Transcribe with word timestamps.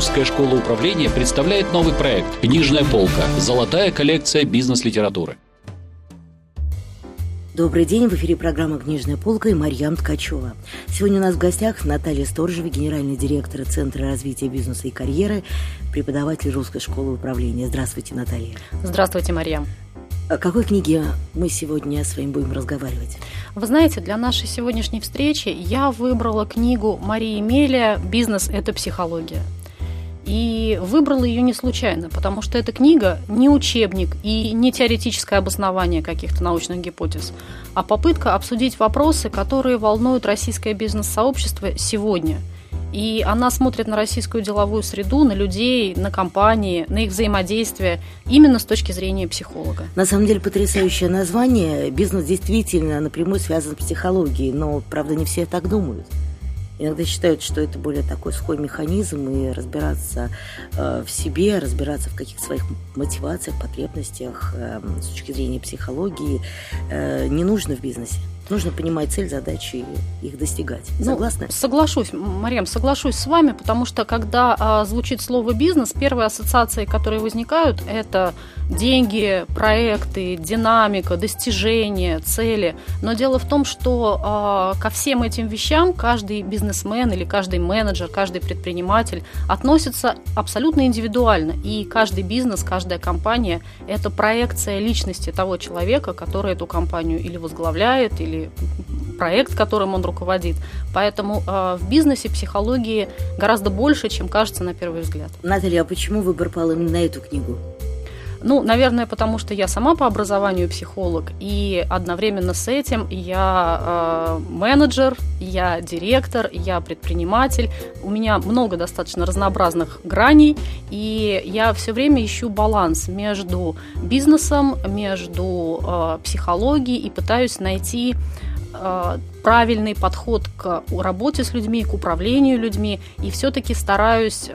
Русская 0.00 0.24
школа 0.24 0.54
управления 0.54 1.10
представляет 1.10 1.74
новый 1.74 1.92
проект 1.92 2.40
«Книжная 2.40 2.84
полка. 2.84 3.22
Золотая 3.38 3.90
коллекция 3.90 4.44
бизнес-литературы». 4.44 5.36
Добрый 7.54 7.84
день, 7.84 8.08
в 8.08 8.14
эфире 8.14 8.34
программа 8.34 8.78
«Книжная 8.78 9.18
полка» 9.18 9.50
и 9.50 9.54
Марьям 9.54 9.96
Ткачева. 9.96 10.54
Сегодня 10.88 11.18
у 11.18 11.20
нас 11.20 11.34
в 11.34 11.38
гостях 11.38 11.84
Наталья 11.84 12.24
Сторожева, 12.24 12.68
генеральный 12.68 13.14
директор 13.14 13.62
Центра 13.66 14.06
развития 14.06 14.48
бизнеса 14.48 14.88
и 14.88 14.90
карьеры, 14.90 15.44
преподаватель 15.92 16.50
Русской 16.50 16.80
школы 16.80 17.12
управления. 17.12 17.66
Здравствуйте, 17.66 18.14
Наталья. 18.14 18.56
Здравствуйте, 18.82 19.34
Марьям. 19.34 19.66
О 20.30 20.38
какой 20.38 20.64
книге 20.64 21.04
мы 21.34 21.50
сегодня 21.50 22.04
с 22.04 22.16
вами 22.16 22.28
будем 22.28 22.52
разговаривать? 22.52 23.18
Вы 23.54 23.66
знаете, 23.66 24.00
для 24.00 24.16
нашей 24.16 24.46
сегодняшней 24.46 25.02
встречи 25.02 25.50
я 25.50 25.90
выбрала 25.90 26.46
книгу 26.46 26.98
Марии 27.02 27.38
Меля 27.40 28.00
«Бизнес– 28.02 28.48
это 28.50 28.72
психология». 28.72 29.42
И 30.26 30.78
выбрала 30.82 31.24
ее 31.24 31.42
не 31.42 31.54
случайно, 31.54 32.08
потому 32.08 32.42
что 32.42 32.58
эта 32.58 32.72
книга 32.72 33.18
не 33.28 33.48
учебник 33.48 34.16
и 34.22 34.52
не 34.52 34.70
теоретическое 34.70 35.36
обоснование 35.36 36.02
каких-то 36.02 36.44
научных 36.44 36.80
гипотез, 36.80 37.32
а 37.74 37.82
попытка 37.82 38.34
обсудить 38.34 38.78
вопросы, 38.78 39.30
которые 39.30 39.78
волнуют 39.78 40.26
российское 40.26 40.74
бизнес-сообщество 40.74 41.76
сегодня. 41.76 42.38
И 42.92 43.24
она 43.26 43.50
смотрит 43.50 43.86
на 43.86 43.96
российскую 43.96 44.42
деловую 44.42 44.82
среду, 44.82 45.22
на 45.24 45.32
людей, 45.32 45.94
на 45.94 46.10
компании, 46.10 46.86
на 46.88 47.04
их 47.04 47.10
взаимодействие 47.10 48.00
именно 48.26 48.58
с 48.58 48.64
точки 48.64 48.90
зрения 48.92 49.28
психолога. 49.28 49.84
На 49.94 50.04
самом 50.04 50.26
деле 50.26 50.40
потрясающее 50.40 51.08
название. 51.08 51.90
Бизнес 51.90 52.24
действительно 52.24 53.00
напрямую 53.00 53.38
связан 53.38 53.72
с 53.72 53.76
психологией, 53.76 54.52
но, 54.52 54.82
правда, 54.90 55.14
не 55.14 55.24
все 55.24 55.46
так 55.46 55.68
думают. 55.68 56.06
Иногда 56.80 57.04
считают, 57.04 57.42
что 57.42 57.60
это 57.60 57.78
более 57.78 58.02
такой 58.02 58.32
сухой 58.32 58.56
механизм, 58.56 59.28
и 59.28 59.52
разбираться 59.52 60.30
э, 60.78 61.04
в 61.06 61.10
себе, 61.10 61.58
разбираться 61.58 62.08
в 62.08 62.16
каких-то 62.16 62.42
своих 62.42 62.64
мотивациях, 62.96 63.60
потребностях 63.60 64.54
э, 64.56 64.80
с 65.02 65.08
точки 65.08 65.32
зрения 65.32 65.60
психологии 65.60 66.40
э, 66.90 67.26
не 67.28 67.44
нужно 67.44 67.76
в 67.76 67.80
бизнесе. 67.80 68.16
Нужно 68.50 68.72
понимать 68.72 69.12
цель, 69.12 69.28
задачи 69.28 69.84
и 70.22 70.26
их 70.26 70.36
достигать. 70.36 70.90
Ну, 70.98 71.04
Согласны? 71.04 71.46
Ну, 71.46 71.52
соглашусь, 71.52 72.12
Марьям, 72.12 72.66
соглашусь 72.66 73.14
с 73.14 73.26
вами, 73.26 73.52
потому 73.52 73.86
что 73.86 74.04
когда 74.04 74.56
а, 74.58 74.84
звучит 74.84 75.20
слово 75.20 75.52
бизнес, 75.54 75.92
первые 75.92 76.26
ассоциации, 76.26 76.84
которые 76.84 77.20
возникают, 77.20 77.80
это 77.88 78.34
деньги, 78.68 79.44
проекты, 79.54 80.36
динамика, 80.36 81.16
достижения, 81.16 82.18
цели. 82.20 82.76
Но 83.02 83.12
дело 83.12 83.38
в 83.38 83.48
том, 83.48 83.64
что 83.64 84.20
а, 84.22 84.74
ко 84.80 84.90
всем 84.90 85.22
этим 85.22 85.46
вещам 85.46 85.92
каждый 85.92 86.42
бизнесмен 86.42 87.12
или 87.12 87.24
каждый 87.24 87.60
менеджер, 87.60 88.08
каждый 88.08 88.40
предприниматель 88.40 89.22
относится 89.48 90.16
абсолютно 90.34 90.86
индивидуально. 90.86 91.52
И 91.64 91.84
каждый 91.84 92.24
бизнес, 92.24 92.64
каждая 92.64 92.98
компания– 92.98 93.60
это 93.88 94.10
проекция 94.10 94.80
личности 94.80 95.30
того 95.30 95.56
человека, 95.56 96.12
который 96.14 96.52
эту 96.52 96.66
компанию 96.66 97.20
или 97.20 97.36
возглавляет, 97.36 98.20
или 98.20 98.39
проект, 99.18 99.54
которым 99.54 99.94
он 99.94 100.02
руководит. 100.02 100.56
Поэтому 100.94 101.42
э, 101.46 101.78
в 101.80 101.88
бизнесе 101.88 102.30
психологии 102.30 103.08
гораздо 103.38 103.70
больше, 103.70 104.08
чем 104.08 104.28
кажется 104.28 104.64
на 104.64 104.72
первый 104.72 105.02
взгляд. 105.02 105.30
Наталья, 105.42 105.82
а 105.82 105.84
почему 105.84 106.22
выбор 106.22 106.48
пал 106.48 106.70
именно 106.70 106.90
на 106.90 107.04
эту 107.04 107.20
книгу? 107.20 107.58
Ну, 108.42 108.62
наверное, 108.62 109.06
потому 109.06 109.38
что 109.38 109.52
я 109.54 109.68
сама 109.68 109.94
по 109.94 110.06
образованию 110.06 110.68
психолог, 110.68 111.32
и 111.40 111.84
одновременно 111.90 112.54
с 112.54 112.68
этим 112.68 113.06
я 113.10 113.80
э, 113.82 114.40
менеджер, 114.48 115.16
я 115.40 115.80
директор, 115.82 116.48
я 116.52 116.80
предприниматель. 116.80 117.68
У 118.02 118.10
меня 118.10 118.38
много 118.38 118.76
достаточно 118.76 119.26
разнообразных 119.26 120.00
граней, 120.04 120.56
и 120.90 121.42
я 121.44 121.72
все 121.74 121.92
время 121.92 122.24
ищу 122.24 122.48
баланс 122.48 123.08
между 123.08 123.76
бизнесом, 124.02 124.76
между 124.86 125.80
э, 125.82 126.18
психологией 126.24 126.98
и 126.98 127.10
пытаюсь 127.10 127.60
найти 127.60 128.14
э, 128.72 129.18
правильный 129.44 129.94
подход 129.94 130.48
к 130.56 130.82
работе 130.90 131.44
с 131.44 131.52
людьми, 131.52 131.84
к 131.84 131.92
управлению 131.92 132.58
людьми, 132.58 133.00
и 133.22 133.30
все-таки 133.30 133.74
стараюсь 133.74 134.50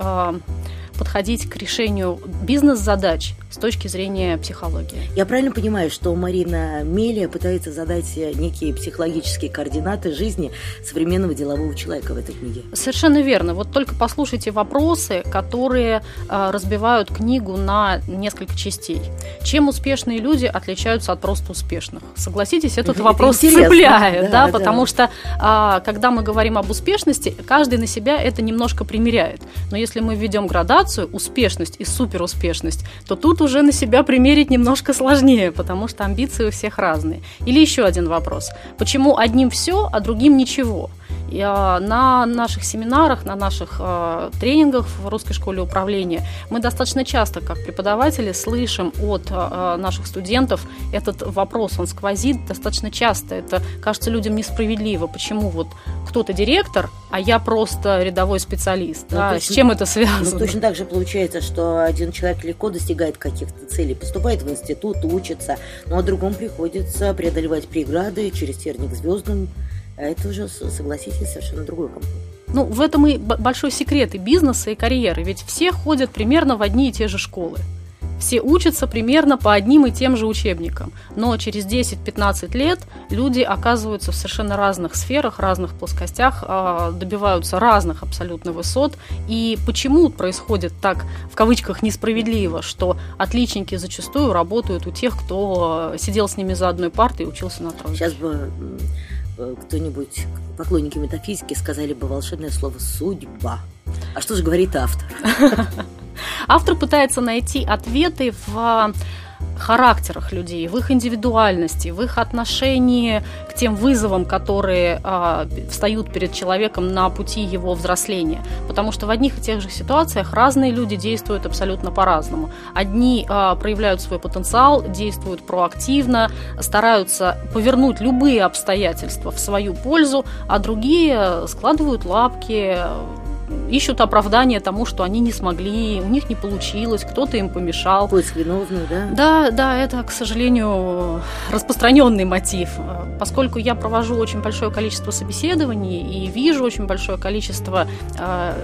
подходить 0.98 1.50
к 1.50 1.58
решению 1.58 2.20
бизнес-задач 2.44 3.34
с 3.56 3.58
точки 3.58 3.88
зрения 3.88 4.38
психологии. 4.38 5.10
Я 5.16 5.26
правильно 5.26 5.50
понимаю, 5.50 5.90
что 5.90 6.14
Марина 6.14 6.84
Мелия 6.84 7.30
пытается 7.30 7.72
задать 7.72 8.18
некие 8.18 8.74
психологические 8.74 9.50
координаты 9.50 10.14
жизни 10.14 10.52
современного 10.84 11.34
делового 11.34 11.74
человека 11.74 12.14
в 12.14 12.18
этой 12.18 12.36
книге? 12.36 12.64
Совершенно 12.74 13.22
верно. 13.22 13.54
Вот 13.54 13.72
только 13.72 13.96
послушайте 13.96 14.52
вопросы, 14.52 15.24
которые 15.32 16.04
э, 16.30 16.50
разбивают 16.52 17.08
книгу 17.08 17.56
на 17.56 18.02
несколько 18.10 18.58
частей. 18.58 19.00
Чем 19.42 19.70
успешные 19.70 20.20
люди 20.20 20.48
отличаются 20.48 21.14
от 21.14 21.22
просто 21.22 21.54
успешных? 21.54 22.04
Согласитесь, 22.18 22.78
этот 22.78 22.98
это 22.98 23.04
вопрос 23.04 23.38
цепляет, 23.38 24.32
да, 24.32 24.48
да, 24.48 24.48
да, 24.48 24.52
потому 24.52 24.86
что 24.86 25.04
э, 25.40 25.82
когда 25.86 26.12
мы 26.12 26.24
говорим 26.24 26.58
об 26.58 26.70
успешности, 26.70 27.34
каждый 27.48 27.78
на 27.78 27.88
себя 27.88 28.22
это 28.22 28.42
немножко 28.42 28.84
примеряет. 28.84 29.42
Но 29.72 29.78
если 29.78 30.02
мы 30.02 30.16
введем 30.16 30.46
градацию 30.46 31.08
успешность 31.14 31.78
и 31.80 31.86
суперуспешность, 31.86 32.84
то 33.08 33.16
тут 33.16 33.45
уже 33.46 33.62
на 33.62 33.72
себя 33.72 34.04
примерить 34.04 34.50
немножко 34.50 34.94
сложнее, 34.94 35.52
потому 35.52 35.88
что 35.88 36.04
амбиции 36.04 36.48
у 36.48 36.52
всех 36.52 36.78
разные. 36.78 37.22
Или 37.46 37.60
еще 37.60 37.86
один 37.86 38.10
вопрос. 38.10 38.50
Почему 38.78 39.18
одним 39.18 39.50
все, 39.50 39.88
а 39.92 40.00
другим 40.02 40.36
ничего? 40.36 40.90
На 41.32 42.26
наших 42.26 42.64
семинарах, 42.64 43.26
на 43.26 43.36
наших 43.36 43.78
э, 43.80 44.30
тренингах 44.40 44.86
в 44.88 45.08
русской 45.08 45.34
школе 45.34 45.62
управления 45.62 46.26
мы 46.50 46.60
достаточно 46.60 47.04
часто, 47.04 47.42
как 47.42 47.64
преподаватели, 47.64 48.32
слышим 48.32 48.94
от 49.02 49.24
э, 49.32 49.76
наших 49.78 50.06
студентов 50.06 50.66
этот 50.94 51.24
вопрос. 51.24 51.80
Он 51.80 51.88
сквозит 51.88 52.46
достаточно 52.46 52.92
часто. 52.92 53.36
Это 53.36 53.62
кажется 53.82 54.12
людям 54.12 54.36
несправедливо. 54.36 55.08
Почему 55.08 55.50
вот 55.50 55.68
кто-то 56.08 56.32
директор, 56.32 56.90
а 57.10 57.20
я 57.20 57.40
просто 57.40 58.04
рядовой 58.04 58.40
специалист? 58.40 59.08
Ну, 59.10 59.18
да? 59.18 59.34
точно, 59.34 59.54
С 59.54 59.56
чем 59.56 59.72
это 59.72 59.86
связано? 59.86 60.30
Ну, 60.32 60.40
точно 60.40 60.62
так 60.62 60.76
же 60.76 60.86
получается, 60.86 61.42
что 61.42 61.84
один 61.84 62.12
человек 62.12 62.44
легко 62.44 62.70
достигает 62.70 63.18
каких-то 63.18 63.66
целей, 63.66 63.96
поступает 63.96 64.44
в 64.44 64.50
институт, 64.50 64.98
учится, 65.04 65.58
но 65.88 65.98
а 65.98 66.04
другому 66.04 66.36
приходится 66.36 67.14
преодолевать 67.14 67.68
преграды 67.68 68.30
через 68.32 68.58
терник 68.58 68.94
звездным 68.94 69.50
это 69.98 70.28
уже, 70.28 70.48
согласитесь, 70.48 71.32
совершенно 71.32 71.64
другой 71.64 71.90
комфорт. 71.90 72.16
Ну, 72.48 72.64
в 72.64 72.80
этом 72.80 73.06
и 73.08 73.18
большой 73.18 73.72
секрет 73.72 74.16
и 74.16 74.18
бизнеса, 74.18 74.72
и 74.72 74.76
карьеры. 74.76 75.24
Ведь 75.24 75.42
все 75.42 75.72
ходят 75.72 76.12
примерно 76.12 76.56
в 76.56 76.62
одни 76.62 76.90
и 76.90 76.92
те 76.92 77.08
же 77.08 77.18
школы. 77.18 77.60
Все 78.20 78.42
учатся 78.42 78.88
примерно 78.88 79.38
по 79.38 79.54
одним 79.54 79.86
и 79.86 79.92
тем 79.92 80.16
же 80.16 80.26
учебникам. 80.26 80.94
Но 81.16 81.36
через 81.38 81.66
10-15 81.66 82.56
лет 82.58 82.80
люди 83.10 83.42
оказываются 83.42 84.12
в 84.12 84.16
совершенно 84.16 84.56
разных 84.56 84.96
сферах, 84.96 85.40
разных 85.40 85.74
плоскостях, 85.74 86.44
а, 86.48 86.92
добиваются 86.92 87.60
разных 87.60 88.04
абсолютно 88.04 88.54
высот. 88.54 88.98
И 89.28 89.58
почему 89.66 90.10
происходит 90.10 90.72
так, 90.82 91.06
в 91.30 91.36
кавычках, 91.36 91.84
несправедливо, 91.84 92.62
что 92.62 92.98
отличники 93.18 93.76
зачастую 93.76 94.32
работают 94.32 94.88
у 94.88 94.92
тех, 94.92 95.18
кто 95.22 95.96
сидел 95.98 96.30
с 96.30 96.38
ними 96.38 96.54
за 96.54 96.70
одной 96.70 96.90
партой 96.90 97.26
и 97.26 97.30
учился 97.30 97.64
на 97.64 97.72
тройке? 97.72 97.98
Сейчас 97.98 98.14
бы 98.14 98.50
Э, 98.60 98.78
кто-нибудь, 99.36 100.26
поклонники 100.58 100.98
метафизики, 100.98 101.54
сказали 101.54 101.94
бы 101.94 102.08
волшебное 102.08 102.50
слово 102.50 102.80
«судьба». 102.80 103.60
А 104.16 104.22
что 104.22 104.36
же 104.36 104.44
говорит 104.44 104.76
автор? 104.76 105.08
Автор 106.48 106.76
пытается 106.76 107.22
найти 107.22 107.64
ответы 107.66 108.34
в 108.48 108.94
характерах 109.60 110.32
людей, 110.32 110.68
в 110.68 110.78
их 110.78 110.92
индивидуальности, 110.92 111.90
в 111.90 112.02
их 112.02 112.18
отношении 112.18 113.24
к 113.50 113.54
тем 113.54 113.76
вызовам, 113.76 114.26
которые 114.26 115.00
а, 115.04 115.48
встают 115.70 116.12
перед 116.12 116.34
человеком 116.34 116.94
на 116.94 117.10
пути 117.10 117.42
его 117.42 117.74
взросления. 117.74 118.42
Потому 118.68 118.92
что 118.92 119.08
в 119.08 119.10
одних 119.10 119.38
и 119.38 119.42
тех 119.42 119.62
же 119.62 119.70
ситуациях 119.70 120.34
разные 120.34 120.72
люди 120.72 120.96
действуют 120.96 121.46
абсолютно 121.46 121.92
по-разному. 121.92 122.50
Одни 122.74 123.26
а, 123.30 123.56
проявляют 123.56 124.02
свой 124.02 124.20
потенциал, 124.20 124.84
действуют 124.88 125.46
проактивно, 125.46 126.30
стараются 126.60 127.38
повернуть 127.54 128.02
любые 128.02 128.44
обстоятельства 128.44 129.32
в 129.32 129.40
свою 129.40 129.74
пользу, 129.74 130.26
а 130.48 130.60
другие 130.60 131.48
складывают 131.48 132.06
лапки, 132.06 132.78
ищут 133.70 134.02
оправдание 134.02 134.60
тому, 134.60 134.86
что 134.86 135.04
они 135.04 135.20
не 135.20 135.32
смогли, 135.32 136.02
у 136.02 136.08
них 136.08 136.30
не 136.30 136.36
получилось, 136.36 137.04
кто-то 137.04 137.38
им 137.38 137.50
помешал. 137.50 138.08
Поиск 138.08 138.36
виновных, 138.36 138.88
да? 138.90 139.08
Да, 139.12 139.52
да, 139.52 139.78
это, 139.78 140.04
к 140.04 140.12
сожалению, 140.12 141.22
распространенный 141.52 142.26
мотив. 142.26 142.70
Поскольку 143.20 143.60
я 143.60 143.76
провожу 143.76 144.16
очень 144.16 144.42
большое 144.42 144.72
количество 144.72 145.12
собеседований 145.12 146.26
и 146.26 146.28
вижу 146.28 146.64
очень 146.64 146.86
большое 146.86 147.18
количество 147.18 147.88
а, 148.18 148.56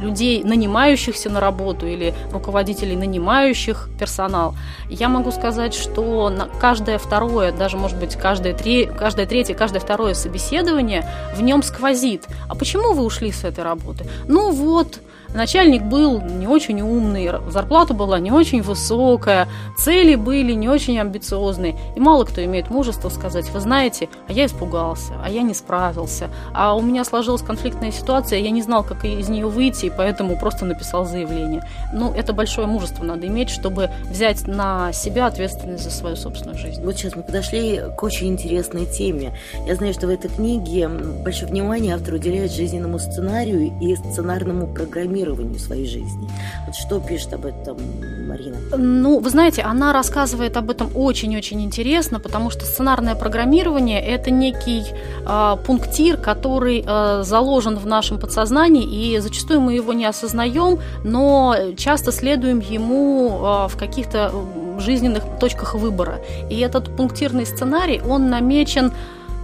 людей, 0.00 0.42
нанимающихся 0.44 1.30
на 1.30 1.40
работу 1.40 1.86
или 1.86 2.14
руководителей, 2.32 2.96
нанимающих 2.96 3.88
персонал, 3.98 4.54
я 4.88 5.08
могу 5.08 5.30
сказать, 5.30 5.74
что 5.74 6.30
на 6.30 6.46
каждое 6.60 6.98
второе, 6.98 7.52
даже, 7.52 7.76
может 7.76 7.98
быть, 7.98 8.16
каждое, 8.16 8.54
три, 8.54 8.86
каждое 8.86 9.26
третье, 9.26 9.54
каждое 9.54 9.80
второе 9.80 10.14
собеседование 10.14 11.08
в 11.36 11.42
нем 11.42 11.62
сквозит. 11.62 12.26
А 12.48 12.54
почему 12.54 12.92
вы 12.92 13.04
ушли 13.04 13.32
с 13.32 13.44
этой 13.44 13.64
работы? 13.64 14.06
Ну 14.26 14.50
вот, 14.50 15.00
начальник 15.34 15.82
был 15.82 16.20
не 16.20 16.46
очень 16.46 16.80
умный, 16.80 17.30
зарплата 17.50 17.94
была 17.94 18.18
не 18.18 18.30
очень 18.30 18.62
высокая, 18.62 19.48
цели 19.76 20.14
были 20.14 20.52
не 20.52 20.68
очень 20.68 20.98
амбициозные, 20.98 21.76
и 21.94 22.00
мало 22.00 22.24
кто 22.24 22.44
имеет 22.44 22.70
мужество 22.70 23.08
сказать, 23.08 23.50
вы 23.50 23.60
знаете, 23.60 24.08
а 24.28 24.32
я 24.32 24.46
испугался, 24.46 25.14
а 25.22 25.30
я 25.30 25.42
не 25.42 25.54
справился, 25.54 26.28
а 26.54 26.74
у 26.74 26.80
меня 26.80 27.04
сложилась 27.04 27.42
конфликтная 27.42 27.92
ситуация, 27.92 28.38
я 28.38 28.50
не 28.50 28.62
знал, 28.62 28.82
как 28.82 29.04
из 29.04 29.28
нее 29.28 29.48
выйти, 29.48 29.86
и 29.86 29.92
поэтому 29.94 30.38
просто 30.38 30.64
написал 30.64 31.04
заявление. 31.04 31.62
Ну, 31.92 32.12
это 32.12 32.32
большое 32.32 32.66
мужество 32.66 33.04
надо 33.04 33.26
иметь, 33.26 33.50
чтобы 33.50 33.90
взять 34.04 34.46
на 34.46 34.92
себя 34.92 35.26
ответственность 35.26 35.84
за 35.84 35.90
свою 35.90 36.16
собственную 36.16 36.58
жизнь. 36.58 36.82
Вот 36.82 36.96
сейчас 36.96 37.14
мы 37.16 37.22
подошли 37.22 37.80
к 37.96 38.02
очень 38.02 38.28
интересной 38.28 38.86
теме. 38.86 39.32
Я 39.66 39.74
знаю, 39.76 39.92
что 39.92 40.06
в 40.06 40.10
этой 40.10 40.30
книге 40.30 40.88
большое 40.88 41.50
внимание 41.50 41.94
автор 41.94 42.14
уделяет 42.14 42.52
жизненному 42.52 42.98
сценарию 42.98 43.72
и 43.80 43.94
сценарному 43.96 44.66
программированию 44.66 45.17
своей 45.58 45.86
жизни. 45.86 46.28
Вот 46.66 46.74
что 46.74 47.00
пишет 47.00 47.34
об 47.34 47.46
этом 47.46 47.76
Марина? 48.28 48.56
Ну, 48.76 49.18
вы 49.18 49.30
знаете, 49.30 49.62
она 49.62 49.92
рассказывает 49.92 50.56
об 50.56 50.70
этом 50.70 50.90
очень-очень 50.94 51.60
интересно, 51.60 52.20
потому 52.20 52.50
что 52.50 52.64
сценарное 52.64 53.14
программирование– 53.14 54.00
это 54.06 54.30
некий 54.30 54.84
э, 55.26 55.56
пунктир, 55.66 56.16
который 56.16 56.84
э, 56.86 57.22
заложен 57.24 57.76
в 57.76 57.86
нашем 57.86 58.18
подсознании, 58.18 58.84
и 58.84 59.18
зачастую 59.18 59.60
мы 59.60 59.74
его 59.74 59.92
не 59.92 60.06
осознаем, 60.06 60.78
но 61.04 61.54
часто 61.76 62.12
следуем 62.12 62.60
ему 62.60 63.28
э, 63.28 63.68
в 63.68 63.76
каких-то 63.76 64.32
жизненных 64.78 65.24
точках 65.40 65.74
выбора. 65.74 66.20
И 66.50 66.58
этот 66.60 66.96
пунктирный 66.96 67.46
сценарий, 67.46 68.00
он 68.00 68.30
намечен 68.30 68.92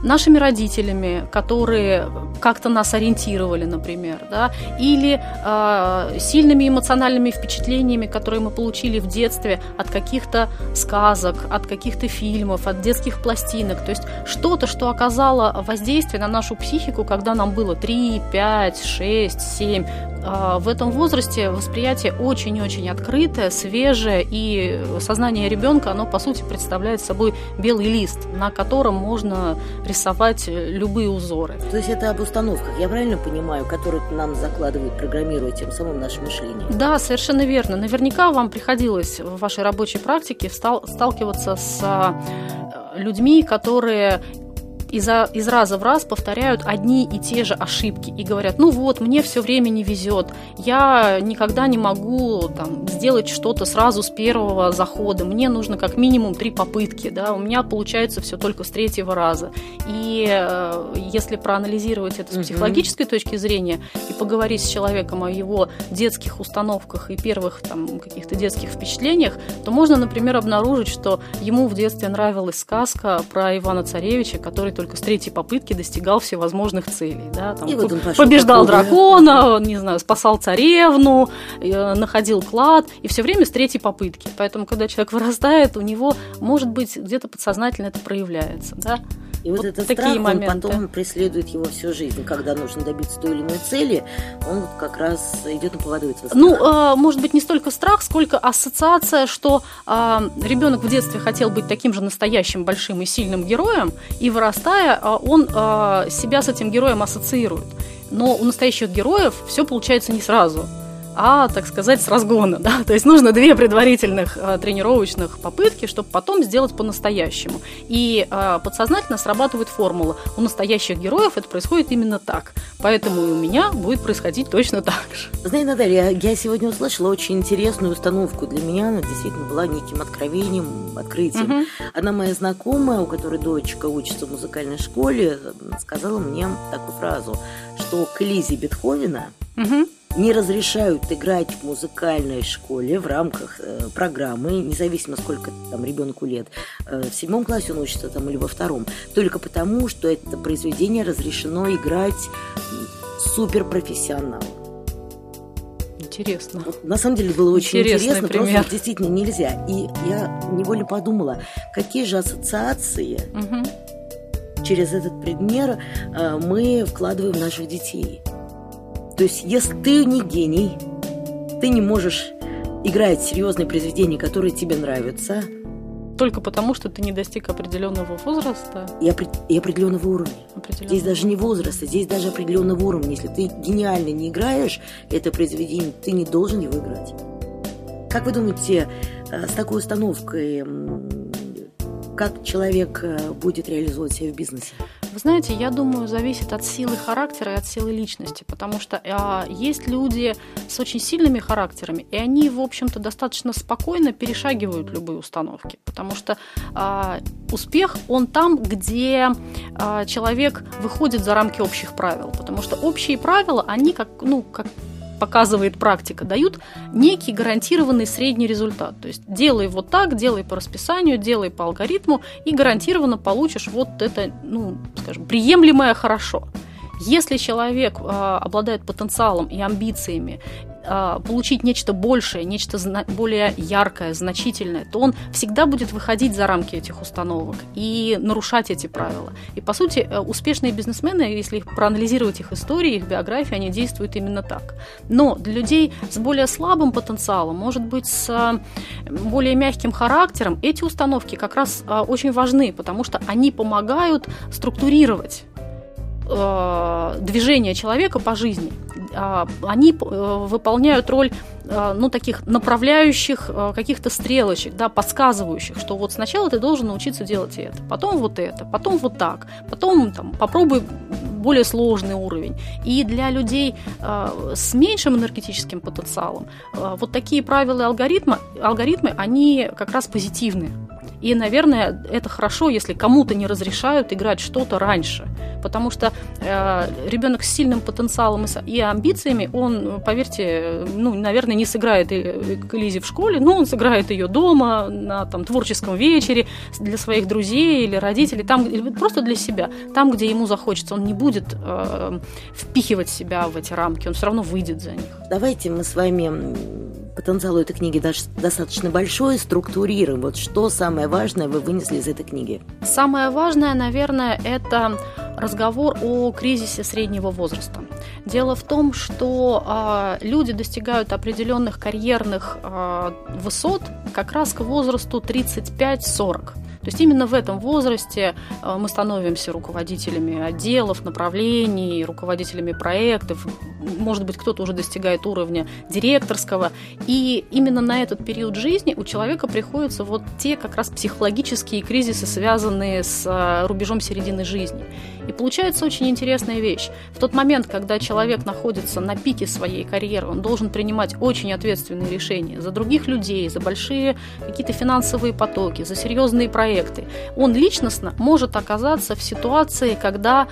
нашими 0.04 0.38
родителями, 0.38 1.26
которые 1.32 2.08
как-то 2.40 2.68
нас 2.68 2.94
ориентировали, 2.94 3.64
например, 3.64 4.18
да, 4.30 4.52
или 4.78 5.20
э, 5.44 6.18
сильными 6.18 6.68
эмоциональными 6.68 7.30
впечатлениями, 7.30 8.06
которые 8.06 8.40
мы 8.40 8.50
получили 8.50 9.00
в 9.00 9.06
детстве 9.06 9.60
от 9.78 9.90
каких-то 9.90 10.48
сказок, 10.74 11.46
от 11.50 11.66
каких-то 11.66 12.06
фильмов, 12.08 12.66
от 12.66 12.82
детских 12.82 13.22
пластинок. 13.22 13.84
То 13.84 13.90
есть 13.90 14.02
что-то, 14.26 14.66
что 14.66 14.88
оказало 14.88 15.64
воздействие 15.66 16.20
на 16.20 16.28
нашу 16.28 16.54
психику, 16.54 17.04
когда 17.04 17.34
нам 17.34 17.50
было 17.50 17.74
3, 17.74 18.20
5, 18.30 18.84
6, 18.84 19.40
7, 19.40 19.86
в 20.24 20.68
этом 20.68 20.90
возрасте 20.90 21.50
восприятие 21.50 22.12
очень-очень 22.12 22.88
открытое, 22.88 23.50
свежее, 23.50 24.26
и 24.28 24.82
сознание 25.00 25.48
ребенка, 25.48 25.90
оно 25.90 26.06
по 26.06 26.18
сути 26.18 26.42
представляет 26.42 27.00
собой 27.00 27.34
белый 27.58 27.86
лист, 27.86 28.20
на 28.34 28.50
котором 28.50 28.94
можно 28.94 29.58
рисовать 29.86 30.48
любые 30.48 31.08
узоры. 31.10 31.54
То 31.70 31.76
есть 31.76 31.88
это 31.88 32.10
об 32.10 32.20
установках, 32.20 32.78
я 32.80 32.88
правильно 32.88 33.16
понимаю, 33.16 33.64
которые 33.64 34.02
нам 34.10 34.34
закладывают, 34.34 34.96
программируют 34.96 35.56
тем 35.56 35.70
самым 35.70 36.00
наше 36.00 36.20
мышление? 36.20 36.66
Да, 36.70 36.98
совершенно 36.98 37.44
верно. 37.44 37.76
Наверняка 37.76 38.32
вам 38.32 38.50
приходилось 38.50 39.20
в 39.20 39.38
вашей 39.38 39.64
рабочей 39.64 39.98
практике 39.98 40.50
сталкиваться 40.50 41.56
с 41.56 41.80
э, 41.82 42.98
людьми, 42.98 43.42
которые 43.42 44.22
из, 44.94 45.08
из 45.08 45.48
раза 45.48 45.76
в 45.76 45.82
раз 45.82 46.04
повторяют 46.04 46.62
одни 46.64 47.04
и 47.04 47.18
те 47.18 47.44
же 47.44 47.54
ошибки 47.54 48.14
и 48.16 48.22
говорят, 48.22 48.58
ну 48.58 48.70
вот, 48.70 49.00
мне 49.00 49.22
все 49.22 49.42
время 49.42 49.68
не 49.70 49.82
везет, 49.82 50.28
я 50.56 51.18
никогда 51.20 51.66
не 51.66 51.78
могу 51.78 52.48
там, 52.48 52.86
сделать 52.88 53.28
что-то 53.28 53.64
сразу 53.64 54.04
с 54.04 54.10
первого 54.10 54.70
захода, 54.70 55.24
мне 55.24 55.48
нужно 55.48 55.76
как 55.76 55.96
минимум 55.96 56.34
три 56.34 56.52
попытки, 56.52 57.10
да, 57.10 57.32
у 57.32 57.38
меня 57.38 57.64
получается 57.64 58.20
все 58.20 58.36
только 58.36 58.62
с 58.62 58.70
третьего 58.70 59.14
раза. 59.14 59.50
И 59.88 60.26
э, 60.28 60.94
если 61.12 61.36
проанализировать 61.36 62.20
это 62.20 62.32
с 62.32 62.44
психологической 62.44 63.06
точки 63.06 63.36
зрения 63.36 63.80
и 64.08 64.12
поговорить 64.12 64.62
с 64.62 64.68
человеком 64.68 65.24
о 65.24 65.30
его 65.30 65.68
детских 65.90 66.38
установках 66.38 67.10
и 67.10 67.16
первых 67.16 67.62
там 67.62 67.98
каких-то 67.98 68.36
детских 68.36 68.68
впечатлениях, 68.68 69.34
то 69.64 69.72
можно, 69.72 69.96
например, 69.96 70.36
обнаружить, 70.36 70.88
что 70.88 71.20
ему 71.40 71.66
в 71.66 71.74
детстве 71.74 72.08
нравилась 72.08 72.58
сказка 72.58 73.22
про 73.32 73.58
Ивана 73.58 73.82
Царевича, 73.82 74.38
который 74.38 74.72
только 74.72 74.83
только 74.84 74.96
с 74.98 75.00
третьей 75.00 75.32
попытки 75.32 75.72
достигал 75.72 76.20
всевозможных 76.20 76.84
целей. 76.84 77.30
Да, 77.32 77.54
там, 77.54 77.66
и 77.66 77.74
вот 77.74 77.90
он 77.90 78.00
побеждал 78.14 78.66
дракона, 78.66 79.58
не 79.58 79.78
знаю, 79.78 79.98
спасал 79.98 80.36
царевну, 80.36 81.30
э, 81.62 81.94
находил 81.94 82.42
клад, 82.42 82.86
и 83.00 83.08
все 83.08 83.22
время 83.22 83.46
с 83.46 83.50
третьей 83.50 83.80
попытки. 83.80 84.28
Поэтому, 84.36 84.66
когда 84.66 84.86
человек 84.86 85.12
вырастает, 85.12 85.78
у 85.78 85.80
него, 85.80 86.14
может 86.38 86.68
быть, 86.68 86.96
где-то 86.96 87.28
подсознательно 87.28 87.86
это 87.86 87.98
проявляется. 87.98 88.74
Да? 88.76 88.98
И 89.44 89.50
вот, 89.50 89.58
вот 89.58 89.66
этот 89.66 89.86
такие 89.86 90.08
страх, 90.08 90.18
моменты. 90.18 90.50
он 90.50 90.60
потом 90.60 90.88
преследует 90.88 91.48
его 91.48 91.64
всю 91.64 91.92
жизнь. 91.92 92.24
Когда 92.24 92.54
нужно 92.54 92.82
добиться 92.82 93.20
той 93.20 93.32
или 93.32 93.42
иной 93.42 93.58
цели, 93.58 94.02
он 94.48 94.60
вот 94.60 94.70
как 94.78 94.96
раз 94.96 95.42
идет 95.44 95.74
на 95.74 95.78
поводу 95.78 96.08
этого 96.08 96.28
страха. 96.28 96.38
Ну, 96.38 96.54
э, 96.54 96.96
может 96.96 97.20
быть, 97.20 97.34
не 97.34 97.40
столько 97.40 97.70
страх, 97.70 98.00
сколько 98.00 98.38
ассоциация, 98.38 99.26
что 99.26 99.62
э, 99.86 100.30
ребенок 100.42 100.82
в 100.82 100.88
детстве 100.88 101.20
хотел 101.20 101.50
быть 101.50 101.68
таким 101.68 101.92
же 101.92 102.00
настоящим 102.00 102.64
большим 102.64 103.02
и 103.02 103.04
сильным 103.04 103.44
героем, 103.44 103.92
и 104.18 104.30
вырастая, 104.30 104.98
э, 104.98 105.18
он 105.22 105.42
э, 105.42 106.08
себя 106.10 106.40
с 106.40 106.48
этим 106.48 106.70
героем 106.70 107.02
ассоциирует. 107.02 107.66
Но 108.10 108.36
у 108.36 108.44
настоящих 108.44 108.88
героев 108.88 109.34
все 109.46 109.66
получается 109.66 110.12
не 110.12 110.22
сразу 110.22 110.66
а, 111.16 111.48
так 111.48 111.66
сказать, 111.66 112.02
с 112.02 112.08
разгона. 112.08 112.58
Да? 112.58 112.82
То 112.86 112.92
есть 112.92 113.04
нужно 113.04 113.32
две 113.32 113.54
предварительных 113.54 114.36
э, 114.36 114.58
тренировочных 114.60 115.38
попытки, 115.38 115.86
чтобы 115.86 116.08
потом 116.10 116.42
сделать 116.42 116.76
по-настоящему. 116.76 117.60
И 117.88 118.26
э, 118.30 118.60
подсознательно 118.62 119.18
срабатывает 119.18 119.68
формула. 119.68 120.16
У 120.36 120.40
настоящих 120.40 120.98
героев 120.98 121.32
это 121.36 121.48
происходит 121.48 121.92
именно 121.92 122.18
так. 122.18 122.52
Поэтому 122.78 123.22
и 123.22 123.30
у 123.30 123.36
меня 123.36 123.70
будет 123.72 124.02
происходить 124.02 124.50
точно 124.50 124.82
так 124.82 125.04
же. 125.14 125.28
Знаете, 125.44 125.66
Наталья, 125.66 126.10
я 126.10 126.36
сегодня 126.36 126.68
услышала 126.68 127.10
очень 127.10 127.36
интересную 127.38 127.92
установку. 127.92 128.46
Для 128.46 128.60
меня 128.60 128.88
она 128.88 129.00
действительно 129.00 129.46
была 129.46 129.66
неким 129.66 130.02
откровением, 130.02 130.96
открытием. 130.96 131.60
Угу. 131.60 131.66
Одна 131.94 132.12
моя 132.12 132.34
знакомая, 132.34 133.00
у 133.00 133.06
которой 133.06 133.38
дочка 133.38 133.86
учится 133.86 134.26
в 134.26 134.32
музыкальной 134.32 134.78
школе, 134.78 135.38
сказала 135.80 136.18
мне 136.18 136.48
такую 136.70 136.98
фразу, 136.98 137.36
что 137.88 138.06
к 138.06 138.20
Лизе 138.20 138.56
Бетховена 138.56 139.28
угу 139.56 139.86
не 140.16 140.32
разрешают 140.32 141.10
играть 141.10 141.50
в 141.50 141.64
музыкальной 141.64 142.42
школе 142.42 143.00
в 143.00 143.06
рамках 143.06 143.60
э, 143.60 143.88
программы, 143.94 144.52
независимо 144.52 145.16
сколько 145.16 145.50
там 145.70 145.84
ребенку 145.84 146.26
лет, 146.26 146.48
э, 146.86 147.02
в 147.02 147.14
седьмом 147.14 147.44
классе 147.44 147.72
он 147.72 147.78
учится 147.80 148.08
там 148.08 148.28
или 148.30 148.36
во 148.36 148.48
втором, 148.48 148.86
только 149.14 149.38
потому, 149.38 149.88
что 149.88 150.08
это 150.08 150.36
произведение 150.36 151.04
разрешено 151.04 151.68
играть 151.70 152.14
суперпрофессионалам. 153.34 154.42
Интересно. 155.98 156.64
На 156.84 156.96
самом 156.96 157.16
деле 157.16 157.34
было 157.34 157.56
очень 157.56 157.80
Интересный 157.80 158.06
интересно, 158.10 158.28
пример. 158.28 158.52
просто 158.52 158.70
действительно 158.70 159.08
нельзя. 159.08 159.66
И 159.68 159.88
я 160.08 160.40
невольно 160.52 160.84
подумала, 160.84 161.42
какие 161.74 162.04
же 162.04 162.18
ассоциации 162.18 163.18
угу. 163.34 163.66
Через 164.64 164.92
этот 164.92 165.20
предмет 165.20 165.78
э, 166.14 166.38
мы 166.42 166.84
вкладываем 166.86 167.34
в 167.34 167.40
наших 167.40 167.68
детей. 167.68 168.22
То 169.16 169.22
есть, 169.22 169.44
если 169.44 169.74
ты 169.80 170.04
не 170.04 170.22
гений, 170.22 170.72
ты 171.60 171.68
не 171.68 171.80
можешь 171.80 172.32
играть 172.82 173.22
серьезные 173.22 173.66
произведения, 173.66 174.18
которые 174.18 174.50
тебе 174.50 174.76
нравятся. 174.76 175.42
Только 176.18 176.40
потому, 176.40 176.74
что 176.74 176.88
ты 176.88 177.02
не 177.02 177.12
достиг 177.12 177.48
определенного 177.48 178.16
возраста. 178.24 178.86
И, 179.00 179.08
опри- 179.08 179.28
и 179.48 179.58
определенного 179.58 180.08
уровня. 180.08 180.34
Определенного. 180.54 180.88
Здесь 180.88 181.02
даже 181.02 181.26
не 181.26 181.36
возраста, 181.36 181.86
здесь 181.86 182.06
даже 182.06 182.28
определенного 182.28 182.84
уровня. 182.84 183.10
Если 183.10 183.28
ты 183.28 183.50
гениально 183.58 184.10
не 184.10 184.28
играешь 184.28 184.80
это 185.10 185.32
произведение, 185.32 185.92
ты 186.04 186.12
не 186.12 186.24
должен 186.24 186.60
его 186.60 186.78
играть. 186.78 187.14
Как 188.10 188.26
вы 188.26 188.32
думаете, 188.32 188.88
э, 189.32 189.48
с 189.48 189.52
такой 189.52 189.78
установкой, 189.78 190.62
как 192.16 192.44
человек 192.44 193.00
э, 193.02 193.32
будет 193.32 193.68
реализовывать 193.68 194.12
себя 194.12 194.32
в 194.32 194.36
бизнесе? 194.36 194.74
Вы 195.12 195.18
знаете, 195.18 195.54
я 195.54 195.70
думаю, 195.70 196.08
зависит 196.08 196.52
от 196.52 196.64
силы 196.64 196.96
характера 196.96 197.52
и 197.52 197.54
от 197.56 197.66
силы 197.66 197.92
личности, 197.92 198.44
потому 198.46 198.80
что 198.80 199.00
а, 199.04 199.46
есть 199.48 199.86
люди 199.86 200.34
с 200.68 200.80
очень 200.80 200.98
сильными 200.98 201.38
характерами, 201.38 202.04
и 202.10 202.16
они, 202.16 202.50
в 202.50 202.60
общем-то, 202.60 202.98
достаточно 202.98 203.52
спокойно 203.52 204.12
перешагивают 204.12 204.90
любые 204.90 205.18
установки, 205.18 205.78
потому 205.84 206.16
что 206.16 206.36
а, 206.74 207.20
успех, 207.52 207.96
он 208.08 208.26
там, 208.26 208.56
где 208.60 209.28
а, 209.76 210.04
человек 210.04 210.64
выходит 210.82 211.22
за 211.22 211.34
рамки 211.34 211.60
общих 211.60 211.94
правил, 211.94 212.32
потому 212.36 212.60
что 212.60 212.74
общие 212.74 213.16
правила, 213.16 213.64
они 213.68 213.92
как, 213.92 214.08
ну, 214.20 214.42
как 214.42 214.66
показывает 215.18 215.78
практика, 215.78 216.24
дают 216.24 216.58
некий 216.92 217.32
гарантированный 217.32 218.06
средний 218.06 218.46
результат. 218.46 219.00
То 219.00 219.08
есть 219.08 219.22
делай 219.26 219.68
вот 219.68 219.90
так, 219.90 220.16
делай 220.16 220.44
по 220.44 220.56
расписанию, 220.56 221.18
делай 221.18 221.50
по 221.50 221.64
алгоритму, 221.64 222.22
и 222.44 222.54
гарантированно 222.54 223.18
получишь 223.18 223.68
вот 223.68 223.88
это, 224.00 224.30
ну, 224.42 224.76
скажем, 224.96 225.26
приемлемое 225.26 225.94
хорошо. 225.94 226.48
Если 227.00 227.36
человек 227.36 227.98
э, 228.00 228.02
обладает 228.02 228.84
потенциалом 228.84 229.46
и 229.46 229.60
амбициями, 229.60 230.40
а, 230.86 231.18
получить 231.20 231.64
нечто 231.64 231.92
большее, 231.92 232.44
нечто 232.44 232.78
более 233.08 233.54
яркое, 233.56 234.12
значительное, 234.12 234.84
то 234.84 235.00
он 235.00 235.14
всегда 235.32 235.66
будет 235.66 235.92
выходить 235.92 236.36
за 236.36 236.46
рамки 236.46 236.76
этих 236.76 237.00
установок 237.00 237.56
и 237.74 238.18
нарушать 238.20 238.70
эти 238.70 238.86
правила. 238.86 239.32
И, 239.54 239.60
по 239.60 239.72
сути, 239.72 240.00
э, 240.00 240.18
успешные 240.18 240.72
бизнесмены, 240.72 241.22
если 241.22 241.56
их 241.56 241.74
проанализировать 241.74 242.40
их 242.40 242.52
истории, 242.52 242.96
их 242.96 243.08
биографии, 243.08 243.54
они 243.54 243.70
действуют 243.70 244.16
именно 244.16 244.42
так. 244.42 244.74
Но 245.08 245.36
для 245.36 245.54
людей 245.54 245.92
с 246.10 246.18
более 246.18 246.46
слабым 246.46 246.92
потенциалом, 246.92 247.56
может 247.56 247.82
быть, 247.82 248.06
с 248.06 248.28
э, 248.28 249.10
более 249.10 249.54
мягким 249.54 249.90
характером, 249.90 250.58
эти 250.60 250.84
установки 250.84 251.36
как 251.36 251.54
раз 251.54 251.82
а, 251.86 252.02
очень 252.02 252.32
важны, 252.32 252.72
потому 252.72 253.04
что 253.04 253.20
они 253.26 253.50
помогают 253.50 254.26
структурировать 254.52 255.44
э, 256.28 257.16
движение 257.20 257.74
человека 257.74 258.18
по 258.18 258.34
жизни. 258.34 258.72
А, 259.14 259.46
они 259.62 259.92
э, 259.92 259.94
выполняют 259.94 261.10
роль 261.10 261.30
э, 261.64 261.94
ну, 261.96 262.10
таких 262.10 262.46
направляющих 262.46 263.50
э, 263.52 263.72
каких-то 263.74 264.10
стрелочек, 264.10 264.74
да, 264.76 264.88
подсказывающих, 264.88 265.78
что 265.78 265.96
вот 265.96 266.12
сначала 266.12 266.50
ты 266.50 266.58
должен 266.58 266.88
научиться 266.88 267.24
делать 267.24 267.58
это, 267.58 267.82
потом 267.88 268.18
вот 268.18 268.38
это, 268.38 268.64
потом 268.64 268.98
вот 268.98 269.18
так, 269.18 269.46
потом 269.70 270.12
там, 270.12 270.32
попробуй 270.32 270.82
более 271.44 271.64
сложный 271.64 272.14
уровень. 272.14 272.56
И 272.84 273.04
для 273.04 273.30
людей 273.30 273.74
э, 274.00 274.52
с 274.54 274.74
меньшим 274.74 275.16
энергетическим 275.16 275.80
потенциалом 275.80 276.46
э, 276.72 276.96
вот 276.98 277.12
такие 277.12 277.42
правила 277.42 277.82
и 277.82 277.84
алгоритмы, 277.84 278.38
алгоритмы, 278.62 279.14
они 279.16 279.70
как 279.76 279.90
раз 279.90 280.06
позитивные. 280.06 280.70
И, 281.24 281.34
наверное, 281.34 282.04
это 282.12 282.28
хорошо, 282.28 282.68
если 282.68 282.92
кому-то 282.92 283.34
не 283.34 283.46
разрешают 283.46 284.12
играть 284.12 284.40
что-то 284.40 284.78
раньше. 284.78 285.26
Потому 285.62 285.90
что 285.90 286.12
э, 286.40 287.08
ребенок 287.08 287.42
с 287.42 287.50
сильным 287.50 287.80
потенциалом 287.80 288.44
и 288.66 288.80
амбициями, 288.80 289.48
он, 289.54 290.02
поверьте, 290.04 290.84
ну, 290.94 291.14
наверное, 291.14 291.56
не 291.56 291.64
сыграет 291.64 292.08
к 292.08 292.74
Лизе 292.74 293.00
в 293.00 293.06
школе, 293.06 293.40
но 293.40 293.56
он 293.56 293.64
сыграет 293.64 294.10
ее 294.10 294.28
дома, 294.28 294.88
на 294.90 295.24
там, 295.24 295.46
творческом 295.46 295.96
вечере, 295.96 296.46
для 296.78 296.98
своих 296.98 297.26
друзей 297.26 297.84
или 297.84 297.96
родителей, 297.96 298.44
там, 298.44 298.66
или 298.66 298.90
просто 298.90 299.22
для 299.22 299.36
себя. 299.36 299.70
Там, 299.94 300.10
где 300.10 300.28
ему 300.28 300.46
захочется, 300.46 300.94
он 300.94 301.04
не 301.04 301.14
будет 301.14 301.44
э, 301.54 302.20
впихивать 302.54 303.08
себя 303.08 303.48
в 303.48 303.56
эти 303.56 303.72
рамки, 303.72 304.08
он 304.08 304.12
все 304.12 304.26
равно 304.26 304.42
выйдет 304.42 304.82
за 304.82 304.90
них. 304.90 305.08
Давайте 305.30 305.70
мы 305.70 305.84
с 305.84 305.94
вами 305.94 307.03
потенциал 307.14 307.58
этой 307.58 307.74
книги 307.74 308.02
достаточно 308.36 308.90
большой, 308.90 309.38
структурируем. 309.38 310.20
Вот 310.20 310.36
что 310.36 310.68
самое 310.68 311.08
важное 311.08 311.48
вы 311.48 311.60
вынесли 311.60 311.96
из 311.96 312.08
этой 312.08 312.24
книги? 312.24 312.60
Самое 312.82 313.30
важное, 313.30 313.74
наверное, 313.74 314.40
это 314.44 314.98
разговор 315.36 315.96
о 316.02 316.32
кризисе 316.32 316.84
среднего 316.84 317.30
возраста. 317.30 317.80
Дело 318.26 318.54
в 318.54 318.62
том, 318.62 318.92
что 318.92 319.62
э, 320.20 320.26
люди 320.26 320.52
достигают 320.52 321.12
определенных 321.12 321.78
карьерных 321.78 322.58
э, 322.62 323.10
высот 323.40 323.82
как 324.14 324.32
раз 324.32 324.52
к 324.52 324.60
возрасту 324.60 325.20
35-40. 325.20 326.52
То 326.84 326.88
есть 326.88 327.00
именно 327.00 327.26
в 327.26 327.32
этом 327.32 327.60
возрасте 327.60 328.34
э, 328.62 328.76
мы 328.78 328.88
становимся 328.88 329.52
руководителями 329.52 330.40
отделов, 330.40 331.04
направлений, 331.04 332.04
руководителями 332.04 332.72
проектов. 332.72 333.46
Может 333.98 334.24
быть, 334.24 334.36
кто-то 334.36 334.62
уже 334.62 334.72
достигает 334.72 335.26
уровня 335.26 335.66
директорского. 335.88 336.72
И 337.06 337.44
именно 337.50 337.80
на 337.80 338.02
этот 338.02 338.24
период 338.24 338.56
жизни 338.56 338.94
у 338.96 339.04
человека 339.04 339.46
приходятся 339.46 340.04
вот 340.04 340.22
те 340.38 340.56
как 340.56 340.76
раз 340.76 340.90
психологические 340.90 341.82
кризисы, 341.82 342.26
связанные 342.26 343.02
с 343.02 343.24
э, 343.26 343.66
рубежом 343.66 344.00
середины 344.00 344.44
жизни. 344.44 344.84
И 345.28 345.32
получается 345.32 345.84
очень 345.84 346.08
интересная 346.08 346.60
вещь. 346.60 346.90
В 347.12 347.18
тот 347.18 347.32
момент, 347.32 347.66
когда 347.66 347.98
человек 347.98 348.44
находится 348.44 349.00
на 349.00 349.16
пике 349.16 349.46
своей 349.46 349.84
карьеры, 349.84 350.28
он 350.28 350.42
должен 350.42 350.70
принимать 350.70 351.14
очень 351.20 351.52
ответственные 351.52 352.10
решения 352.10 352.60
за 352.60 352.70
других 352.70 353.06
людей, 353.06 353.48
за 353.48 353.60
большие 353.60 354.16
какие-то 354.40 354.72
финансовые 354.72 355.32
потоки, 355.32 355.84
за 355.84 355.94
серьезные 355.94 356.48
проекты, 356.48 357.04
он 357.36 357.54
личностно 357.54 358.12
может 358.18 358.56
оказаться 358.56 359.14
в 359.14 359.22
ситуации, 359.22 359.96
когда 360.00 360.48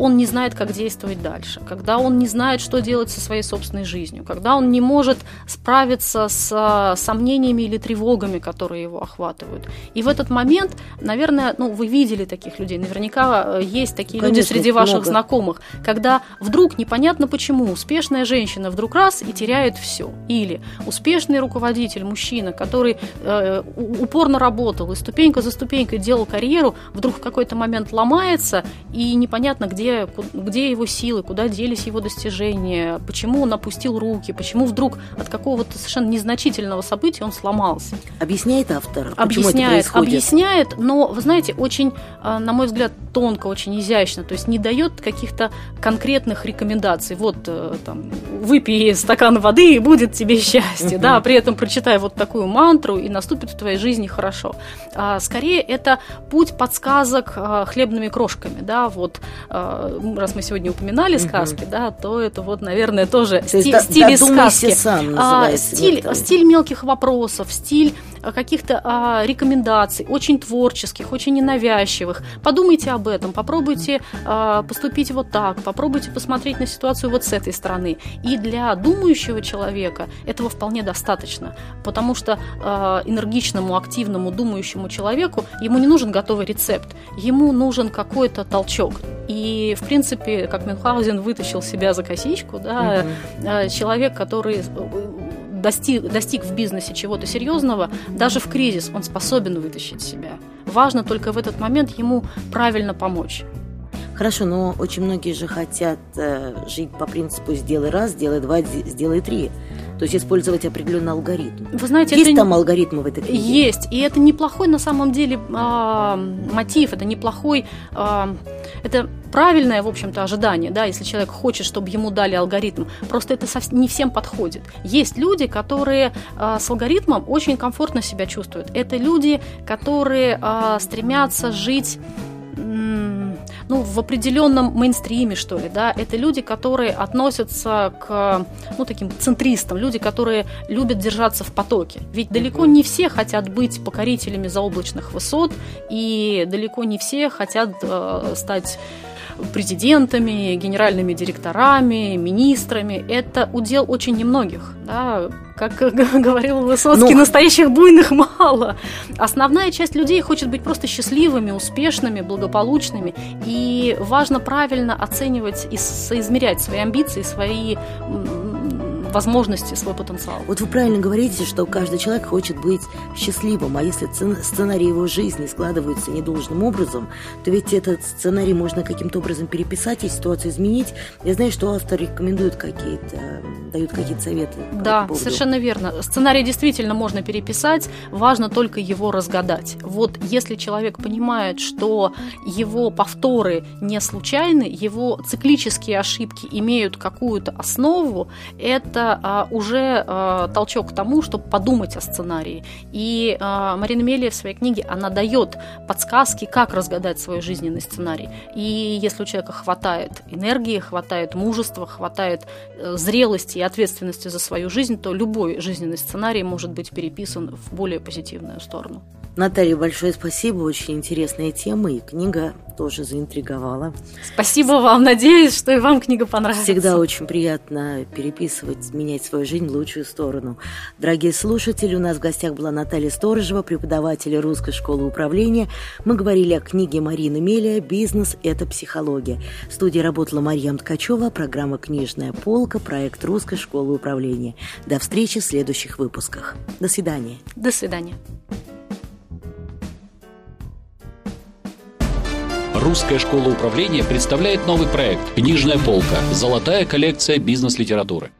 он 0.00 0.16
не 0.16 0.24
знает, 0.24 0.54
как 0.54 0.72
действовать 0.72 1.22
дальше, 1.22 1.60
когда 1.68 1.98
он 1.98 2.18
не 2.18 2.26
знает, 2.26 2.62
что 2.62 2.80
делать 2.80 3.10
со 3.10 3.20
своей 3.20 3.42
собственной 3.42 3.84
жизнью, 3.84 4.24
когда 4.24 4.56
он 4.56 4.70
не 4.70 4.80
может 4.80 5.18
справиться 5.46 6.28
с 6.28 6.50
а, 6.52 6.96
сомнениями 6.96 7.62
или 7.62 7.76
тревогами, 7.76 8.38
которые 8.38 8.82
его 8.82 9.02
охватывают. 9.02 9.68
И 9.92 10.02
в 10.02 10.08
этот 10.08 10.30
момент, 10.30 10.74
наверное, 11.02 11.54
ну, 11.58 11.70
вы 11.70 11.86
видели 11.86 12.24
таких 12.24 12.58
людей, 12.58 12.78
наверняка 12.78 13.58
э, 13.58 13.62
есть 13.62 13.94
такие 13.94 14.20
Конечно, 14.20 14.38
люди 14.38 14.48
среди 14.48 14.72
ваших 14.72 14.94
много. 14.94 15.10
знакомых, 15.10 15.60
когда 15.84 16.22
вдруг 16.40 16.78
непонятно 16.78 17.28
почему 17.28 17.64
успешная 17.64 18.24
женщина 18.24 18.70
вдруг 18.70 18.94
раз 18.94 19.20
и 19.20 19.32
теряет 19.34 19.76
все. 19.76 20.10
Или 20.28 20.62
успешный 20.86 21.40
руководитель, 21.40 22.04
мужчина, 22.04 22.52
который 22.52 22.96
э, 23.22 23.62
упорно 23.76 24.38
работал 24.38 24.90
и 24.92 24.96
ступенька 24.96 25.42
за 25.42 25.50
ступенькой 25.50 25.98
делал 25.98 26.24
карьеру, 26.24 26.74
вдруг 26.94 27.16
в 27.18 27.20
какой-то 27.20 27.54
момент 27.54 27.92
ломается 27.92 28.64
и 28.94 29.14
непонятно, 29.14 29.66
где 29.66 29.89
где, 29.90 30.08
где 30.32 30.70
его 30.70 30.86
силы, 30.86 31.22
куда 31.22 31.48
делись 31.48 31.86
его 31.86 32.00
достижения, 32.00 33.00
почему 33.06 33.42
он 33.42 33.52
опустил 33.52 33.98
руки, 33.98 34.32
почему 34.32 34.66
вдруг 34.66 34.98
от 35.18 35.28
какого-то 35.28 35.76
совершенно 35.76 36.08
незначительного 36.08 36.82
события 36.82 37.24
он 37.24 37.32
сломался. 37.32 37.96
Объясняет 38.20 38.70
автор? 38.70 39.12
Объясняет, 39.16 39.90
объясняет, 39.92 40.78
но, 40.78 41.08
вы 41.08 41.20
знаете, 41.20 41.54
очень, 41.54 41.92
а, 42.22 42.38
на 42.38 42.52
мой 42.52 42.66
взгляд, 42.66 42.92
тонко, 43.12 43.48
очень 43.48 43.78
изящно, 43.80 44.22
то 44.22 44.32
есть 44.32 44.46
не 44.46 44.58
дает 44.58 45.00
каких-то 45.00 45.50
конкретных 45.80 46.46
рекомендаций. 46.46 47.16
Вот, 47.16 47.36
э, 47.46 47.74
там, 47.84 48.10
выпей 48.40 48.94
стакан 48.94 49.40
воды, 49.40 49.74
и 49.74 49.78
будет 49.78 50.12
тебе 50.12 50.38
счастье, 50.38 50.98
да, 50.98 51.20
при 51.20 51.34
этом 51.34 51.54
прочитай 51.56 51.98
вот 51.98 52.14
такую 52.14 52.46
мантру, 52.46 52.98
и 52.98 53.08
наступит 53.08 53.50
в 53.50 53.56
твоей 53.56 53.78
жизни 53.78 54.06
хорошо. 54.06 54.54
А, 54.94 55.18
скорее, 55.18 55.60
это 55.60 55.98
путь 56.30 56.56
подсказок 56.56 57.32
а, 57.36 57.64
хлебными 57.64 58.08
крошками, 58.08 58.60
да, 58.60 58.88
вот 58.88 59.20
раз 60.16 60.34
мы 60.34 60.42
сегодня 60.42 60.70
упоминали 60.70 61.16
сказки, 61.18 61.62
угу. 61.62 61.70
да, 61.70 61.90
то 61.90 62.20
это 62.20 62.42
вот, 62.42 62.60
наверное, 62.60 63.06
тоже 63.06 63.40
то 63.40 63.60
стиль, 63.60 63.80
стиль 63.80 64.16
сказки. 64.16 64.74
Сам 64.74 65.14
а, 65.18 65.56
стиль, 65.56 66.04
стиль 66.14 66.44
мелких 66.44 66.84
вопросов, 66.84 67.52
стиль 67.52 67.94
а, 68.22 68.32
каких-то 68.32 68.80
а, 68.84 69.24
рекомендаций, 69.24 70.06
очень 70.08 70.38
творческих, 70.38 71.12
очень 71.12 71.34
ненавязчивых. 71.34 72.22
Подумайте 72.42 72.90
об 72.90 73.08
этом, 73.08 73.32
попробуйте 73.32 74.00
а, 74.24 74.62
поступить 74.62 75.10
вот 75.10 75.30
так, 75.30 75.62
попробуйте 75.62 76.10
посмотреть 76.10 76.60
на 76.60 76.66
ситуацию 76.66 77.10
вот 77.10 77.24
с 77.24 77.32
этой 77.32 77.52
стороны. 77.52 77.98
И 78.24 78.36
для 78.36 78.74
думающего 78.74 79.42
человека 79.42 80.08
этого 80.26 80.48
вполне 80.50 80.82
достаточно, 80.82 81.56
потому 81.84 82.14
что 82.14 82.38
а, 82.62 83.02
энергичному, 83.04 83.76
активному, 83.76 84.30
думающему 84.30 84.88
человеку 84.88 85.44
ему 85.60 85.78
не 85.78 85.86
нужен 85.86 86.10
готовый 86.10 86.46
рецепт, 86.46 86.94
ему 87.16 87.52
нужен 87.52 87.88
какой-то 87.88 88.44
толчок. 88.44 88.94
И, 89.28 89.59
в 89.74 89.86
принципе, 89.86 90.46
как 90.46 90.66
Мюнхгаузен 90.66 91.20
вытащил 91.20 91.62
себя 91.62 91.92
за 91.92 92.02
косичку, 92.02 92.58
да, 92.58 93.04
угу. 93.04 93.70
человек, 93.70 94.14
который 94.14 94.58
э, 94.58 94.62
достиг, 95.60 96.10
достиг 96.10 96.44
в 96.44 96.54
бизнесе 96.54 96.94
чего-то 96.94 97.26
серьезного, 97.26 97.90
даже 98.08 98.40
в 98.40 98.48
кризис 98.48 98.90
он 98.94 99.02
способен 99.02 99.60
вытащить 99.60 100.02
себя. 100.02 100.32
Важно 100.66 101.04
только 101.04 101.32
в 101.32 101.38
этот 101.38 101.58
момент 101.58 101.90
ему 101.98 102.24
правильно 102.52 102.94
помочь. 102.94 103.44
Хорошо, 104.20 104.44
но 104.44 104.74
очень 104.78 105.02
многие 105.02 105.32
же 105.32 105.46
хотят 105.46 105.98
э, 106.14 106.54
жить 106.68 106.90
по 106.90 107.06
принципу 107.06 107.54
«сделай 107.54 107.88
раз, 107.88 108.10
сделай 108.10 108.38
два, 108.40 108.60
сделай 108.60 109.22
три». 109.22 109.50
То 109.98 110.02
есть 110.02 110.14
использовать 110.14 110.66
определенный 110.66 111.12
алгоритм. 111.12 111.64
Вы 111.72 111.86
знаете, 111.86 112.16
есть 112.16 112.28
это 112.28 112.40
там 112.40 112.52
алгоритмы 112.52 113.00
в 113.00 113.06
этой 113.06 113.22
книге? 113.22 113.38
Есть, 113.38 113.88
и 113.90 114.00
это 114.00 114.20
неплохой 114.20 114.68
на 114.68 114.78
самом 114.78 115.12
деле 115.12 115.36
э, 115.36 116.16
мотив, 116.52 116.92
это 116.92 117.06
неплохой, 117.06 117.64
э, 117.92 118.34
это 118.82 119.08
правильное, 119.32 119.82
в 119.82 119.88
общем-то, 119.88 120.22
ожидание, 120.22 120.70
да, 120.70 120.84
если 120.84 121.02
человек 121.02 121.30
хочет, 121.30 121.64
чтобы 121.64 121.88
ему 121.88 122.10
дали 122.10 122.34
алгоритм. 122.34 122.84
Просто 123.08 123.32
это 123.32 123.46
не 123.70 123.88
всем 123.88 124.10
подходит. 124.10 124.62
Есть 124.84 125.16
люди, 125.16 125.46
которые 125.46 126.12
э, 126.38 126.58
с 126.60 126.68
алгоритмом 126.68 127.24
очень 127.26 127.56
комфортно 127.56 128.02
себя 128.02 128.26
чувствуют. 128.26 128.68
Это 128.74 128.98
люди, 128.98 129.40
которые 129.66 130.38
э, 130.42 130.76
стремятся 130.78 131.52
жить 131.52 131.98
ну, 133.70 133.82
в 133.82 133.98
определенном 134.00 134.76
мейнстриме, 134.76 135.36
что 135.36 135.56
ли, 135.56 135.70
да, 135.72 135.94
это 135.96 136.16
люди, 136.16 136.40
которые 136.40 136.90
относятся 136.90 137.94
к, 138.00 138.44
ну, 138.76 138.84
таким 138.84 139.10
центристам, 139.18 139.78
люди, 139.78 139.98
которые 139.98 140.44
любят 140.68 140.98
держаться 140.98 141.44
в 141.44 141.52
потоке. 141.52 142.00
Ведь 142.12 142.30
далеко 142.30 142.66
не 142.66 142.82
все 142.82 143.08
хотят 143.08 143.48
быть 143.48 143.82
покорителями 143.82 144.48
заоблачных 144.48 145.12
высот, 145.12 145.52
и 145.88 146.46
далеко 146.48 146.82
не 146.82 146.98
все 146.98 147.30
хотят 147.30 147.70
э, 147.82 148.32
стать 148.34 148.78
президентами, 149.52 150.54
генеральными 150.54 151.12
директорами, 151.12 152.16
министрами. 152.16 153.04
Это 153.08 153.48
удел 153.52 153.84
очень 153.88 154.16
немногих. 154.16 154.74
Да? 154.86 155.30
Как 155.56 155.74
говорил 156.14 156.62
Высоцкий, 156.62 157.14
Но... 157.14 157.20
настоящих 157.20 157.70
буйных 157.70 158.10
мало. 158.10 158.76
Основная 159.18 159.70
часть 159.70 159.94
людей 159.94 160.20
хочет 160.20 160.48
быть 160.48 160.62
просто 160.62 160.86
счастливыми, 160.86 161.50
успешными, 161.50 162.22
благополучными. 162.22 163.14
И 163.44 163.96
важно 164.00 164.40
правильно 164.40 164.94
оценивать 164.94 165.68
и 165.70 165.76
соизмерять 165.76 166.60
свои 166.60 166.78
амбиции, 166.78 167.22
свои 167.22 167.76
возможности, 169.10 169.74
свой 169.74 169.94
потенциал. 169.94 170.42
Вот 170.46 170.60
вы 170.60 170.66
правильно 170.66 170.98
говорите, 170.98 171.44
что 171.44 171.66
каждый 171.66 171.98
человек 171.98 172.26
хочет 172.26 172.60
быть 172.60 172.82
счастливым, 173.16 173.76
а 173.76 173.82
если 173.82 174.08
сценарий 174.42 174.86
его 174.86 175.06
жизни 175.06 175.46
складывается 175.46 176.10
недолжным 176.10 176.62
образом, 176.62 177.08
то 177.44 177.50
ведь 177.50 177.72
этот 177.72 178.02
сценарий 178.04 178.54
можно 178.54 178.82
каким-то 178.82 179.18
образом 179.18 179.46
переписать 179.46 180.04
и 180.04 180.08
ситуацию 180.08 180.50
изменить. 180.50 180.88
Я 181.24 181.34
знаю, 181.34 181.52
что 181.52 181.72
автор 181.72 182.00
рекомендует 182.00 182.56
какие-то, 182.56 183.42
дают 183.72 183.90
какие-то 183.90 184.22
советы. 184.22 184.58
Да, 184.72 185.08
совершенно 185.14 185.58
верно. 185.58 186.02
Сценарий 186.02 186.42
действительно 186.42 186.94
можно 186.94 187.22
переписать, 187.22 187.88
важно 188.10 188.48
только 188.48 188.80
его 188.80 189.10
разгадать. 189.10 189.76
Вот 189.82 190.18
если 190.22 190.54
человек 190.56 190.98
понимает, 190.98 191.60
что 191.60 192.12
его 192.46 192.90
повторы 192.90 193.64
не 193.80 194.00
случайны, 194.00 194.64
его 194.70 195.20
циклические 195.26 195.98
ошибки 195.98 196.48
имеют 196.50 196.96
какую-то 196.96 197.52
основу, 197.52 198.28
это 198.58 198.99
это 199.00 199.20
а, 199.22 199.48
уже 199.50 200.04
а, 200.06 200.48
толчок 200.48 200.90
к 200.90 200.94
тому, 200.94 201.22
чтобы 201.22 201.44
подумать 201.44 201.96
о 201.96 202.00
сценарии. 202.00 202.64
И 202.92 203.36
а, 203.40 203.76
Марина 203.76 204.02
Мелия 204.02 204.30
в 204.30 204.34
своей 204.34 204.54
книге, 204.54 204.86
она 204.88 205.10
дает 205.10 205.56
подсказки, 205.88 206.44
как 206.44 206.74
разгадать 206.74 207.18
свой 207.18 207.40
жизненный 207.40 207.80
сценарий. 207.80 208.28
И 208.54 208.98
если 209.00 209.22
у 209.22 209.26
человека 209.26 209.52
хватает 209.52 210.22
энергии, 210.30 210.78
хватает 210.78 211.34
мужества, 211.34 211.86
хватает 211.86 212.46
э, 212.76 212.96
зрелости 212.96 213.58
и 213.58 213.62
ответственности 213.62 214.28
за 214.28 214.38
свою 214.38 214.70
жизнь, 214.70 215.00
то 215.00 215.12
любой 215.12 215.60
жизненный 215.60 215.98
сценарий 215.98 216.42
может 216.42 216.70
быть 216.70 216.90
переписан 216.90 217.56
в 217.56 217.74
более 217.74 218.00
позитивную 218.00 218.60
сторону. 218.60 219.02
Наталья, 219.36 219.76
большое 219.76 220.12
спасибо, 220.12 220.58
очень 220.58 220.94
интересная 220.94 221.52
тема, 221.52 221.92
и 221.92 222.00
книга 222.00 222.52
тоже 222.76 223.04
заинтриговала. 223.04 223.94
Спасибо 224.34 224.72
вам, 224.72 225.04
надеюсь, 225.04 225.56
что 225.56 225.72
и 225.72 225.78
вам 225.78 226.00
книга 226.00 226.26
понравится. 226.26 226.64
Всегда 226.64 226.98
очень 226.98 227.26
приятно 227.26 228.04
переписывать, 228.14 228.89
менять 228.94 229.24
свою 229.24 229.44
жизнь 229.44 229.66
в 229.66 229.72
лучшую 229.72 230.04
сторону. 230.04 230.58
Дорогие 230.98 231.32
слушатели, 231.32 231.94
у 231.94 231.98
нас 231.98 232.16
в 232.16 232.20
гостях 232.20 232.54
была 232.54 232.70
Наталья 232.70 233.10
Сторожева, 233.10 233.62
преподаватель 233.62 234.36
Русской 234.38 234.72
школы 234.72 235.06
управления. 235.06 235.68
Мы 236.04 236.14
говорили 236.14 236.54
о 236.54 236.60
книге 236.60 237.00
Марины 237.00 237.40
Мелия 237.40 237.80
«Бизнес– 237.80 238.36
это 238.42 238.66
психология». 238.66 239.40
В 239.68 239.72
студии 239.72 240.00
работала 240.00 240.40
Марьям 240.40 240.78
Ткачева, 240.78 241.30
программа 241.30 241.78
«Книжная 241.78 242.32
полка», 242.32 242.78
проект 242.78 243.24
Русской 243.24 243.56
школы 243.56 243.94
управления. 243.94 244.54
До 244.86 244.98
встречи 244.98 245.40
в 245.40 245.44
следующих 245.44 245.98
выпусках. 245.98 246.56
До 246.80 246.88
свидания. 246.88 247.38
До 247.56 247.70
свидания. 247.70 248.14
Русская 252.74 253.18
школа 253.18 253.50
управления 253.50 254.02
представляет 254.02 254.66
новый 254.66 254.86
проект 254.88 255.20
«Книжная 255.34 255.78
полка. 255.78 256.16
Золотая 256.32 256.86
коллекция 256.86 257.38
бизнес-литературы». 257.38 258.30